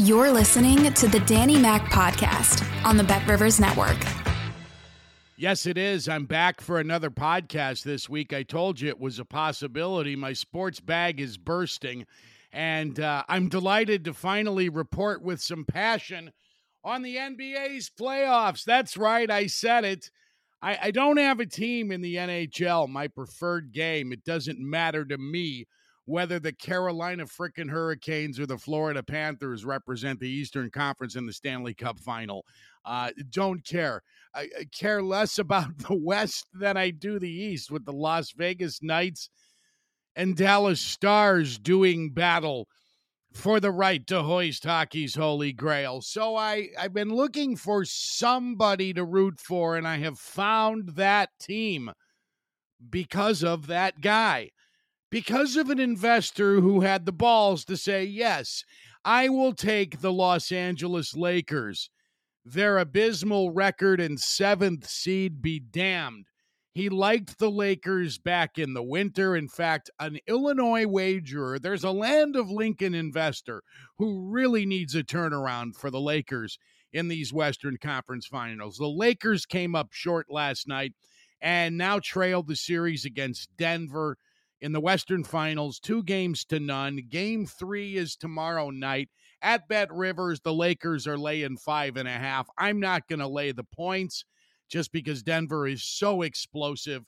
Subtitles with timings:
[0.00, 3.98] You're listening to the Danny Mac Podcast on the Bet Rivers Network.
[5.36, 6.08] Yes, it is.
[6.08, 8.32] I'm back for another podcast this week.
[8.32, 10.16] I told you it was a possibility.
[10.16, 12.06] My sports bag is bursting,
[12.50, 16.32] and uh, I'm delighted to finally report with some passion
[16.82, 18.64] on the NBA's playoffs.
[18.64, 20.10] That's right, I said it.
[20.62, 24.14] I, I don't have a team in the NHL, my preferred game.
[24.14, 25.66] It doesn't matter to me
[26.10, 31.32] whether the Carolina frickin' Hurricanes or the Florida Panthers represent the Eastern Conference in the
[31.32, 32.44] Stanley Cup final.
[32.84, 34.02] Uh, don't care.
[34.34, 38.32] I, I care less about the West than I do the East with the Las
[38.32, 39.30] Vegas Knights
[40.16, 42.66] and Dallas Stars doing battle
[43.32, 46.00] for the right to hoist hockey's holy grail.
[46.00, 51.30] So I, I've been looking for somebody to root for, and I have found that
[51.38, 51.92] team
[52.90, 54.50] because of that guy
[55.10, 58.64] because of an investor who had the balls to say, yes,
[59.04, 61.90] I will take the Los Angeles Lakers.
[62.44, 66.26] Their abysmal record and seventh seed be damned.
[66.72, 69.34] He liked the Lakers back in the winter.
[69.34, 73.62] In fact, an Illinois wagerer, there's a land of Lincoln investor
[73.98, 76.58] who really needs a turnaround for the Lakers
[76.92, 78.76] in these Western Conference finals.
[78.76, 80.92] The Lakers came up short last night
[81.40, 84.16] and now trailed the series against Denver
[84.60, 87.00] in the Western Finals, two games to none.
[87.08, 89.08] Game three is tomorrow night
[89.42, 90.40] at Bet Rivers.
[90.40, 92.48] The Lakers are laying five and a half.
[92.58, 94.24] I'm not going to lay the points
[94.68, 97.04] just because Denver is so explosive,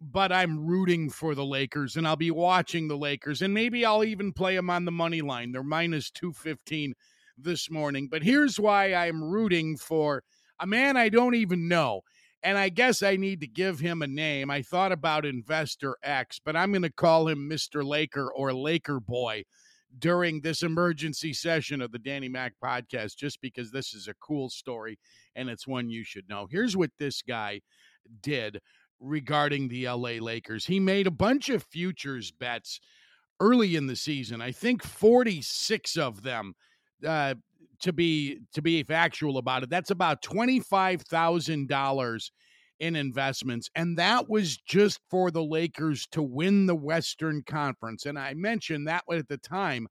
[0.00, 4.04] but I'm rooting for the Lakers and I'll be watching the Lakers and maybe I'll
[4.04, 5.52] even play them on the money line.
[5.52, 6.94] They're minus 215
[7.38, 8.08] this morning.
[8.10, 10.22] But here's why I'm rooting for
[10.60, 12.02] a man I don't even know.
[12.46, 14.52] And I guess I need to give him a name.
[14.52, 17.84] I thought about Investor X, but I'm going to call him Mr.
[17.84, 19.42] Laker or Laker Boy
[19.98, 24.48] during this emergency session of the Danny Mac podcast, just because this is a cool
[24.48, 24.96] story
[25.34, 26.46] and it's one you should know.
[26.48, 27.62] Here's what this guy
[28.22, 28.60] did
[29.00, 30.66] regarding the LA Lakers.
[30.66, 32.78] He made a bunch of futures bets
[33.40, 34.40] early in the season.
[34.40, 36.54] I think 46 of them
[37.04, 37.34] uh,
[37.80, 42.30] to be to be factual about it, that's about twenty five thousand dollars
[42.78, 48.04] in investments, and that was just for the Lakers to win the Western Conference.
[48.04, 49.88] And I mentioned that at the time,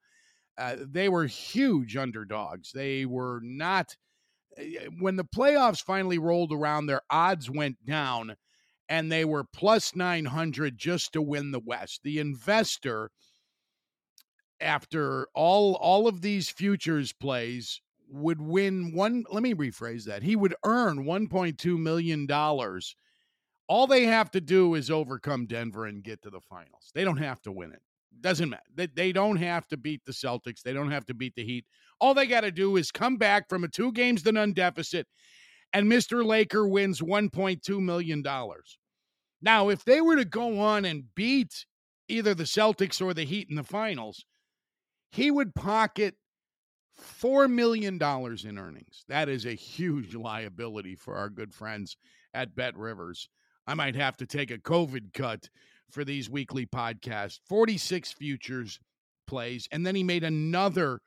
[0.58, 2.72] uh, they were huge underdogs.
[2.72, 3.96] They were not
[4.58, 6.86] eh, when the playoffs finally rolled around.
[6.86, 8.36] Their odds went down,
[8.88, 12.02] and they were plus nine hundred just to win the West.
[12.04, 13.10] The investor
[14.62, 20.36] after all all of these futures plays would win one let me rephrase that he
[20.36, 22.96] would earn 1.2 million dollars.
[23.68, 26.92] All they have to do is overcome denver and get to the finals.
[26.94, 27.82] They don't have to win it.
[28.22, 30.62] Doesn't matter they, they don't have to beat the celtics.
[30.62, 31.66] They don't have to beat the heat.
[32.00, 35.08] All they got to do is come back from a two games to none deficit
[35.74, 38.78] and mr laker wins 1.2 million dollars.
[39.42, 41.66] Now if they were to go on and beat
[42.08, 44.26] either the celtics or the heat in the finals
[45.16, 46.16] he would pocket
[47.22, 49.06] $4 million in earnings.
[49.08, 51.96] That is a huge liability for our good friends
[52.34, 53.30] at Bet Rivers.
[53.66, 55.50] I might have to take a COVID cut
[55.90, 57.40] for these weekly podcasts.
[57.48, 58.80] 46 futures
[59.26, 61.00] plays, and then he made another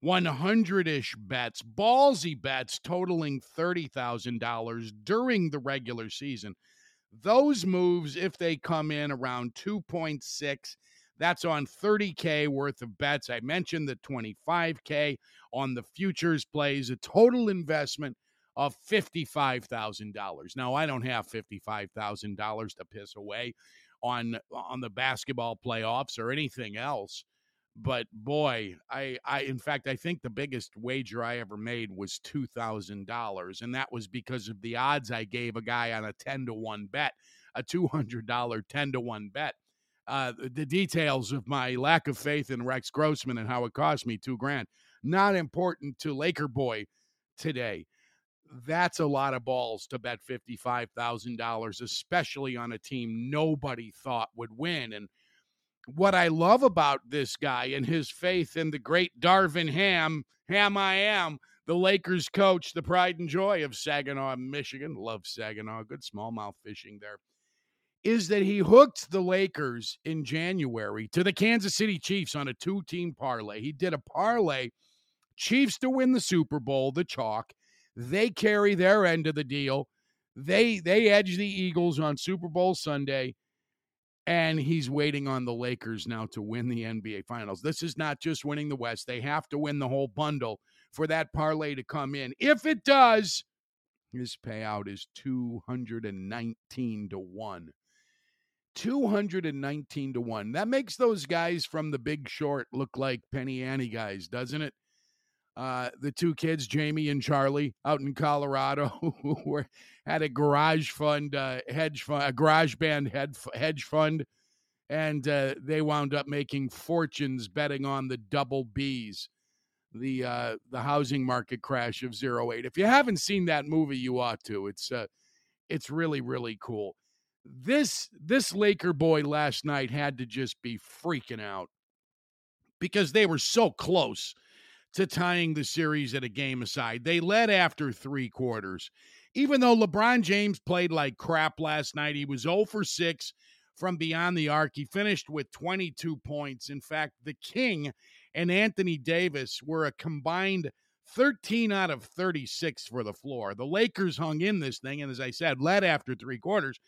[0.00, 6.56] 100 ish bets, ballsy bets totaling $30,000 during the regular season.
[7.22, 10.76] Those moves, if they come in around 2.6,
[11.18, 13.30] that's on 30K worth of bets.
[13.30, 15.16] I mentioned the 25K
[15.52, 18.16] on the futures plays, a total investment
[18.56, 20.56] of $55,000.
[20.56, 23.54] Now, I don't have $55,000 to piss away
[24.02, 27.24] on on the basketball playoffs or anything else.
[27.74, 32.18] But boy, I, I, in fact, I think the biggest wager I ever made was
[32.18, 36.04] two thousand dollars, and that was because of the odds I gave a guy on
[36.04, 37.14] a ten to one bet,
[37.54, 39.54] a two hundred dollar ten to one bet.
[40.08, 44.06] Uh, the details of my lack of faith in Rex Grossman and how it cost
[44.06, 44.66] me two grand,
[45.02, 46.86] not important to Laker boy
[47.38, 47.86] today.
[48.66, 53.30] That's a lot of balls to bet fifty five thousand dollars, especially on a team
[53.30, 55.08] nobody thought would win, and
[55.86, 60.76] what I love about this guy and his faith in the great Darvin Ham, Ham
[60.76, 64.94] I am, the Lakers coach, the pride and joy of Saginaw, Michigan.
[64.94, 67.18] Love Saginaw, good smallmouth fishing there.
[68.04, 72.54] Is that he hooked the Lakers in January to the Kansas City Chiefs on a
[72.54, 73.60] two team parlay.
[73.60, 74.70] He did a parlay,
[75.36, 77.52] Chiefs to win the Super Bowl, the chalk.
[77.94, 79.88] They carry their end of the deal.
[80.34, 83.34] They they edge the Eagles on Super Bowl Sunday
[84.26, 87.60] and he's waiting on the Lakers now to win the NBA Finals.
[87.60, 89.06] This is not just winning the West.
[89.06, 90.60] They have to win the whole bundle
[90.92, 92.32] for that parlay to come in.
[92.38, 93.44] If it does,
[94.12, 97.68] his payout is 219 to 1.
[98.74, 100.52] 219 to 1.
[100.52, 104.74] That makes those guys from the big short look like penny ante guys, doesn't it?
[105.56, 108.88] Uh, the two kids, Jamie and Charlie, out in Colorado,
[109.22, 109.66] who were
[110.06, 113.12] had a garage fund, uh, hedge fund, a garage band
[113.54, 114.24] hedge fund,
[114.88, 119.28] and uh, they wound up making fortunes betting on the double B's,
[119.92, 122.64] the uh, the housing market crash of 08.
[122.64, 124.68] If you haven't seen that movie, you ought to.
[124.68, 125.06] It's uh,
[125.68, 126.96] it's really really cool.
[127.44, 131.68] This this Laker boy last night had to just be freaking out
[132.78, 134.34] because they were so close
[134.94, 137.04] to tying the series at a game aside.
[137.04, 138.90] They led after three quarters.
[139.34, 143.32] Even though LeBron James played like crap last night, he was 0 for 6
[143.76, 144.72] from beyond the arc.
[144.74, 146.68] He finished with 22 points.
[146.68, 147.92] In fact, the King
[148.34, 150.70] and Anthony Davis were a combined
[151.14, 153.54] 13 out of 36 for the floor.
[153.54, 156.78] The Lakers hung in this thing, and as I said, led after three quarters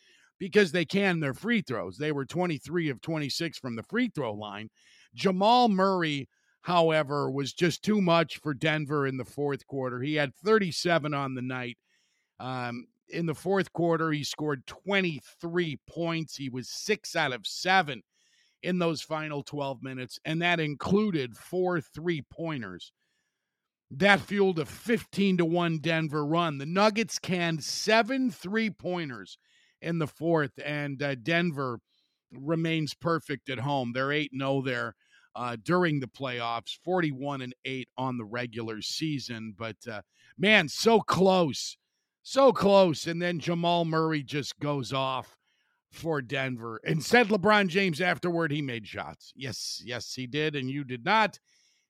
[0.44, 1.96] because they can their free throws.
[1.96, 4.69] They were 23 of 26 from the free throw line.
[5.14, 6.29] Jamal Murray
[6.64, 10.00] however, was just too much for Denver in the fourth quarter.
[10.00, 11.76] He had 37 on the night.
[12.41, 16.37] Um, in the fourth quarter, he scored 23 points.
[16.37, 18.02] He was six out of seven
[18.62, 22.93] in those final 12 minutes, and that included four three pointers.
[23.90, 26.56] That fueled a 15 to 1 Denver run.
[26.56, 29.37] The Nuggets canned seven three pointers
[29.85, 31.79] in the fourth, and uh, Denver
[32.33, 33.93] remains perfect at home.
[33.93, 34.95] They're 8 0 there
[35.37, 39.55] uh, during the playoffs, 41 and 8 on the regular season.
[39.57, 40.03] But uh,
[40.39, 41.77] man, so close,
[42.23, 43.07] so close.
[43.07, 45.37] And then Jamal Murray just goes off
[45.93, 46.81] for Denver.
[46.85, 49.33] And said LeBron James afterward, he made shots.
[49.37, 50.57] Yes, yes, he did.
[50.57, 51.39] And you did not.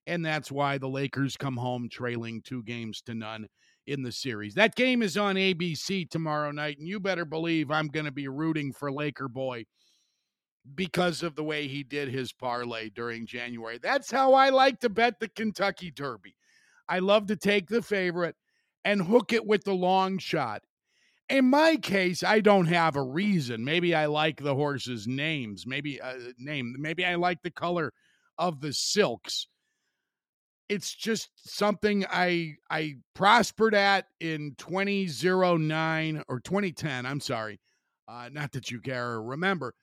[0.06, 3.46] And that's why the Lakers come home trailing two games to none
[3.86, 4.54] in the series.
[4.54, 6.78] That game is on ABC tomorrow night.
[6.78, 9.64] And you better believe I'm going to be rooting for Laker Boy
[10.74, 13.78] because of the way he did his parlay during January.
[13.78, 16.36] That's how I like to bet the Kentucky Derby.
[16.88, 18.36] I love to take the favorite
[18.84, 20.62] and hook it with the long shot.
[21.28, 23.64] In my case, I don't have a reason.
[23.64, 25.66] Maybe I like the horses' names.
[25.66, 26.76] Maybe uh, name.
[26.78, 27.92] Maybe I like the color
[28.36, 29.46] of the silks.
[30.68, 37.06] It's just something I I prospered at in 2009 or 2010.
[37.06, 37.60] I'm sorry.
[38.08, 39.74] Uh, not that you care or remember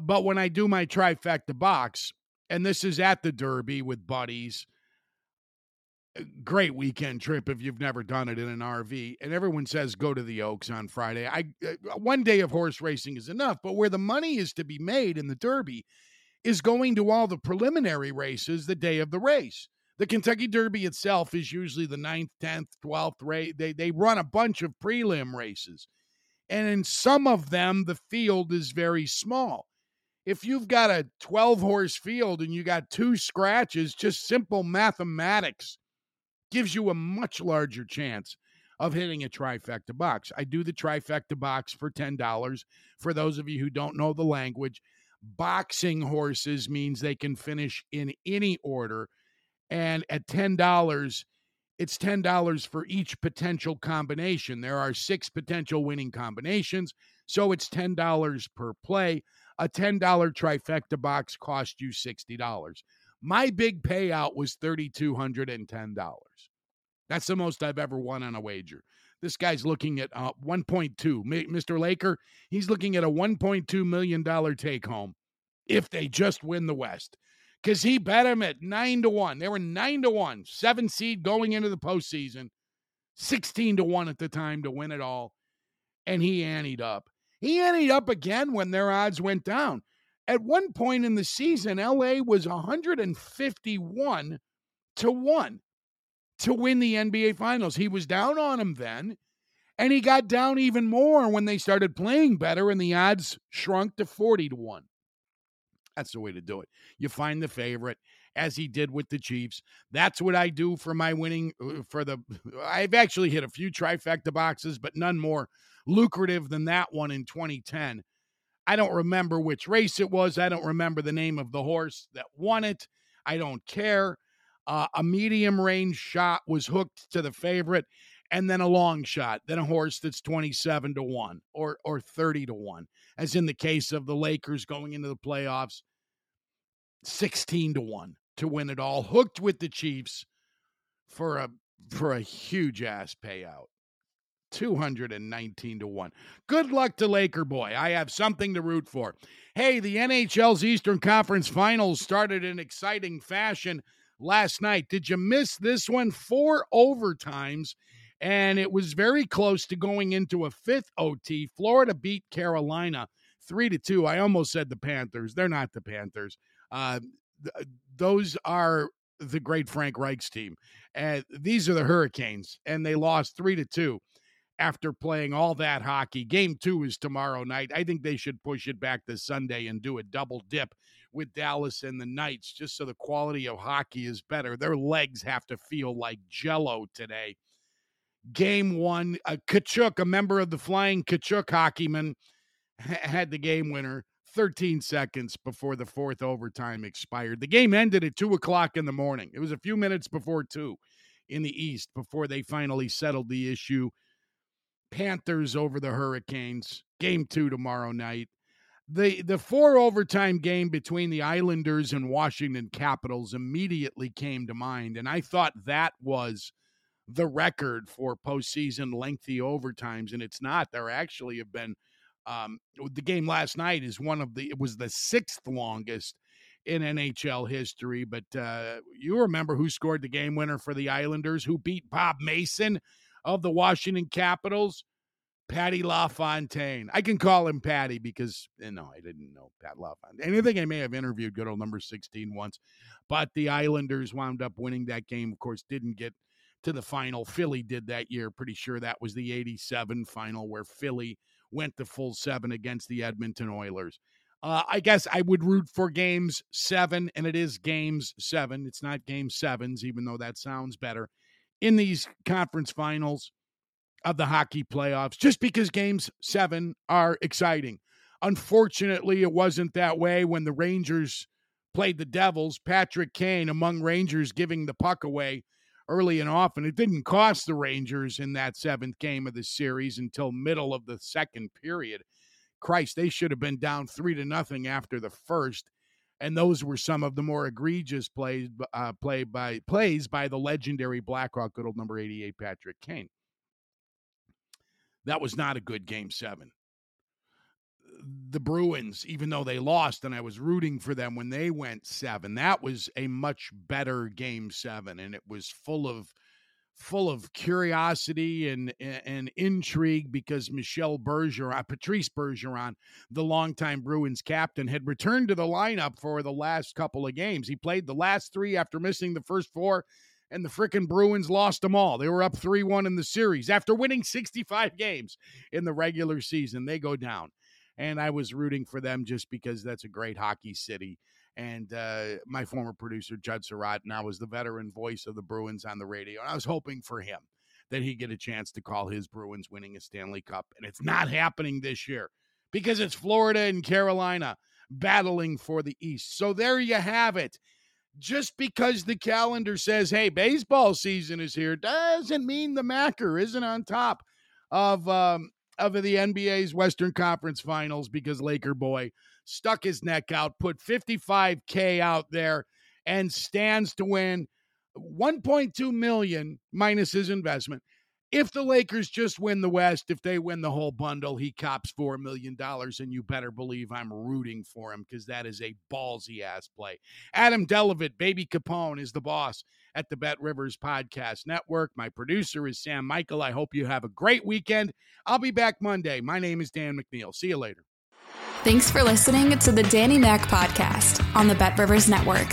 [0.00, 2.12] but when I do my trifecta box,
[2.50, 4.66] and this is at the Derby with buddies,
[6.42, 9.16] great weekend trip if you've never done it in an RV.
[9.20, 11.26] And everyone says go to the Oaks on Friday.
[11.26, 14.64] I uh, one day of horse racing is enough, but where the money is to
[14.64, 15.84] be made in the Derby
[16.44, 19.68] is going to all the preliminary races the day of the race.
[19.98, 23.52] The Kentucky Derby itself is usually the 9th, 10th, 12th race.
[23.58, 25.88] They, they run a bunch of prelim races.
[26.48, 29.66] And in some of them, the field is very small
[30.28, 35.78] if you've got a 12 horse field and you got two scratches, just simple mathematics
[36.50, 38.36] gives you a much larger chance
[38.78, 40.30] of hitting a trifecta box.
[40.36, 42.60] I do the trifecta box for $10.
[42.98, 44.82] For those of you who don't know the language,
[45.22, 49.08] boxing horses means they can finish in any order.
[49.70, 51.24] And at $10,
[51.78, 54.60] it's $10 for each potential combination.
[54.60, 56.92] There are six potential winning combinations,
[57.26, 59.22] so it's $10 per play
[59.58, 62.74] a $10 trifecta box cost you $60.
[63.20, 65.96] My big payout was $3,210.
[67.08, 68.82] That's the most I've ever won on a wager.
[69.20, 70.94] This guy's looking at uh, 1.2.
[71.24, 71.78] Mr.
[71.78, 72.18] Laker,
[72.50, 75.14] he's looking at a $1.2 million take home
[75.66, 77.16] if they just win the West.
[77.62, 79.38] Because he bet him at nine to one.
[79.38, 82.48] They were nine to one, seven seed going into the postseason,
[83.14, 85.32] 16 to one at the time to win it all.
[86.06, 87.08] And he anteed up.
[87.40, 89.82] He anteed up again when their odds went down.
[90.26, 94.38] At one point in the season, LA was 151
[94.96, 95.60] to 1
[96.40, 97.76] to win the NBA Finals.
[97.76, 99.16] He was down on him then,
[99.78, 103.96] and he got down even more when they started playing better, and the odds shrunk
[103.96, 104.84] to 40 to 1.
[105.98, 106.68] That's the way to do it.
[106.96, 107.98] You find the favorite,
[108.36, 109.62] as he did with the Chiefs.
[109.90, 111.54] That's what I do for my winning.
[111.60, 112.18] Uh, for the,
[112.64, 115.48] I've actually hit a few trifecta boxes, but none more
[115.88, 118.04] lucrative than that one in 2010.
[118.68, 120.38] I don't remember which race it was.
[120.38, 122.86] I don't remember the name of the horse that won it.
[123.26, 124.18] I don't care.
[124.68, 127.86] Uh, a medium range shot was hooked to the favorite,
[128.30, 132.46] and then a long shot, then a horse that's 27 to 1 or, or 30
[132.46, 132.86] to 1,
[133.16, 135.82] as in the case of the Lakers going into the playoffs,
[137.04, 140.24] 16 to 1 to win it all, hooked with the Chiefs
[141.08, 141.50] for a
[141.90, 143.66] for a huge ass payout.
[144.50, 146.12] 219 to 1.
[146.46, 147.74] Good luck to Laker boy.
[147.76, 149.14] I have something to root for.
[149.54, 153.82] Hey, the NHL's Eastern Conference Finals started in exciting fashion
[154.18, 154.88] last night.
[154.88, 156.10] Did you miss this one?
[156.10, 157.74] Four overtimes,
[158.20, 161.48] and it was very close to going into a fifth OT.
[161.54, 163.06] Florida beat Carolina
[163.46, 164.06] 3 to 2.
[164.06, 165.34] I almost said the Panthers.
[165.34, 166.38] They're not the Panthers.
[166.70, 167.00] Uh,
[167.42, 168.88] th- those are
[169.20, 170.54] the great Frank Reich's team.
[170.94, 174.00] And these are the Hurricanes, and they lost 3 to 2
[174.58, 176.24] after playing all that hockey.
[176.24, 177.70] Game two is tomorrow night.
[177.74, 180.74] I think they should push it back to Sunday and do a double dip
[181.12, 184.56] with Dallas and the Knights just so the quality of hockey is better.
[184.56, 187.36] Their legs have to feel like jello today.
[188.32, 192.14] Game one, uh, Tkachuk, a member of the Flying Tkachuk hockeyman,
[192.78, 194.04] had the game winner
[194.38, 197.40] 13 seconds before the fourth overtime expired.
[197.40, 199.32] The game ended at 2 o'clock in the morning.
[199.34, 200.76] It was a few minutes before 2
[201.28, 203.90] in the East before they finally settled the issue
[204.92, 206.84] Panthers over the Hurricanes.
[207.00, 208.28] Game two tomorrow night.
[208.88, 214.96] The the four overtime game between the Islanders and Washington Capitals immediately came to mind,
[214.96, 216.52] and I thought that was
[217.08, 220.68] the record for postseason lengthy overtimes, and it's not.
[220.70, 221.74] There actually have been
[222.28, 222.58] um,
[222.92, 226.14] the game last night is one of the it was the sixth longest
[226.66, 228.04] in NHL history.
[228.04, 231.44] But uh, you remember who scored the game winner for the Islanders?
[231.44, 232.80] Who beat Bob Mason
[233.24, 234.84] of the Washington Capitals,
[235.48, 236.90] Patty LaFontaine.
[236.92, 240.36] I can call him Patty because eh, no, I didn't know Pat LaFontaine.
[240.36, 242.60] I think I may have interviewed good old number 16 once,
[243.08, 245.32] but the Islanders wound up winning that game.
[245.32, 246.12] Of course, didn't get
[246.64, 247.24] to the final.
[247.24, 248.30] Philly did that year.
[248.30, 251.18] Pretty sure that was the 87 final where Philly
[251.50, 253.98] went the full seven against the Edmonton Oilers.
[254.42, 258.66] Uh, I guess I would root for games seven, and it is games seven.
[258.66, 261.08] It's not game sevens, even though that sounds better
[261.60, 263.32] in these conference finals
[264.04, 267.80] of the hockey playoffs just because games seven are exciting.
[268.22, 271.26] Unfortunately, it wasn't that way when the Rangers
[271.74, 272.58] played the Devils.
[272.64, 275.42] Patrick Kane among Rangers giving the puck away
[275.88, 276.64] early and often.
[276.64, 280.86] It didn't cost the Rangers in that seventh game of the series until middle of
[280.86, 282.02] the second period.
[282.60, 285.64] Christ, they should have been down three to nothing after the first
[286.20, 290.38] and those were some of the more egregious plays uh, played by plays by the
[290.38, 293.08] legendary Blackhawk, good old number eighty eight Patrick Kane.
[295.04, 296.50] That was not a good game seven.
[298.30, 301.86] The Bruins, even though they lost, and I was rooting for them when they went
[301.86, 306.08] seven, that was a much better game seven, and it was full of
[306.78, 312.74] full of curiosity and and intrigue because Michelle Bergeron, Patrice Bergeron,
[313.10, 317.48] the longtime Bruins captain, had returned to the lineup for the last couple of games.
[317.48, 319.84] He played the last three after missing the first four,
[320.30, 321.98] and the frickin' Bruins lost them all.
[321.98, 325.16] They were up 3 1 in the series after winning 65 games
[325.52, 326.64] in the regular season.
[326.64, 327.30] They go down.
[327.78, 330.98] And I was rooting for them just because that's a great hockey city
[331.38, 335.64] and uh, my former producer Judd Sirott now was the veteran voice of the Bruins
[335.64, 336.20] on the radio.
[336.20, 337.20] And I was hoping for him
[337.70, 340.82] that he'd get a chance to call his Bruins winning a Stanley Cup, and it's
[340.82, 342.10] not happening this year
[342.50, 344.36] because it's Florida and Carolina
[344.68, 346.18] battling for the East.
[346.18, 347.38] So there you have it.
[348.00, 353.44] Just because the calendar says, "Hey, baseball season is here," doesn't mean the Macker isn't
[353.44, 354.02] on top
[354.50, 358.90] of um, of the NBA's Western Conference Finals because Laker boy
[359.24, 362.46] stuck his neck out, put 55K out there,
[362.86, 364.26] and stands to win
[364.76, 367.62] 1.2 million minus his investment
[368.10, 371.72] If the Lakers just win the West, if they win the whole bundle, he cops
[371.72, 372.36] $4 million.
[372.40, 376.80] And you better believe I'm rooting for him because that is a ballsy ass play.
[377.12, 381.70] Adam Delevitt, Baby Capone, is the boss at the Bet Rivers Podcast Network.
[381.76, 383.20] My producer is Sam Michael.
[383.20, 384.72] I hope you have a great weekend.
[385.04, 386.00] I'll be back Monday.
[386.00, 387.14] My name is Dan McNeil.
[387.14, 387.64] See you later.
[388.42, 392.32] Thanks for listening to the Danny Mac Podcast on the Bet Rivers Network.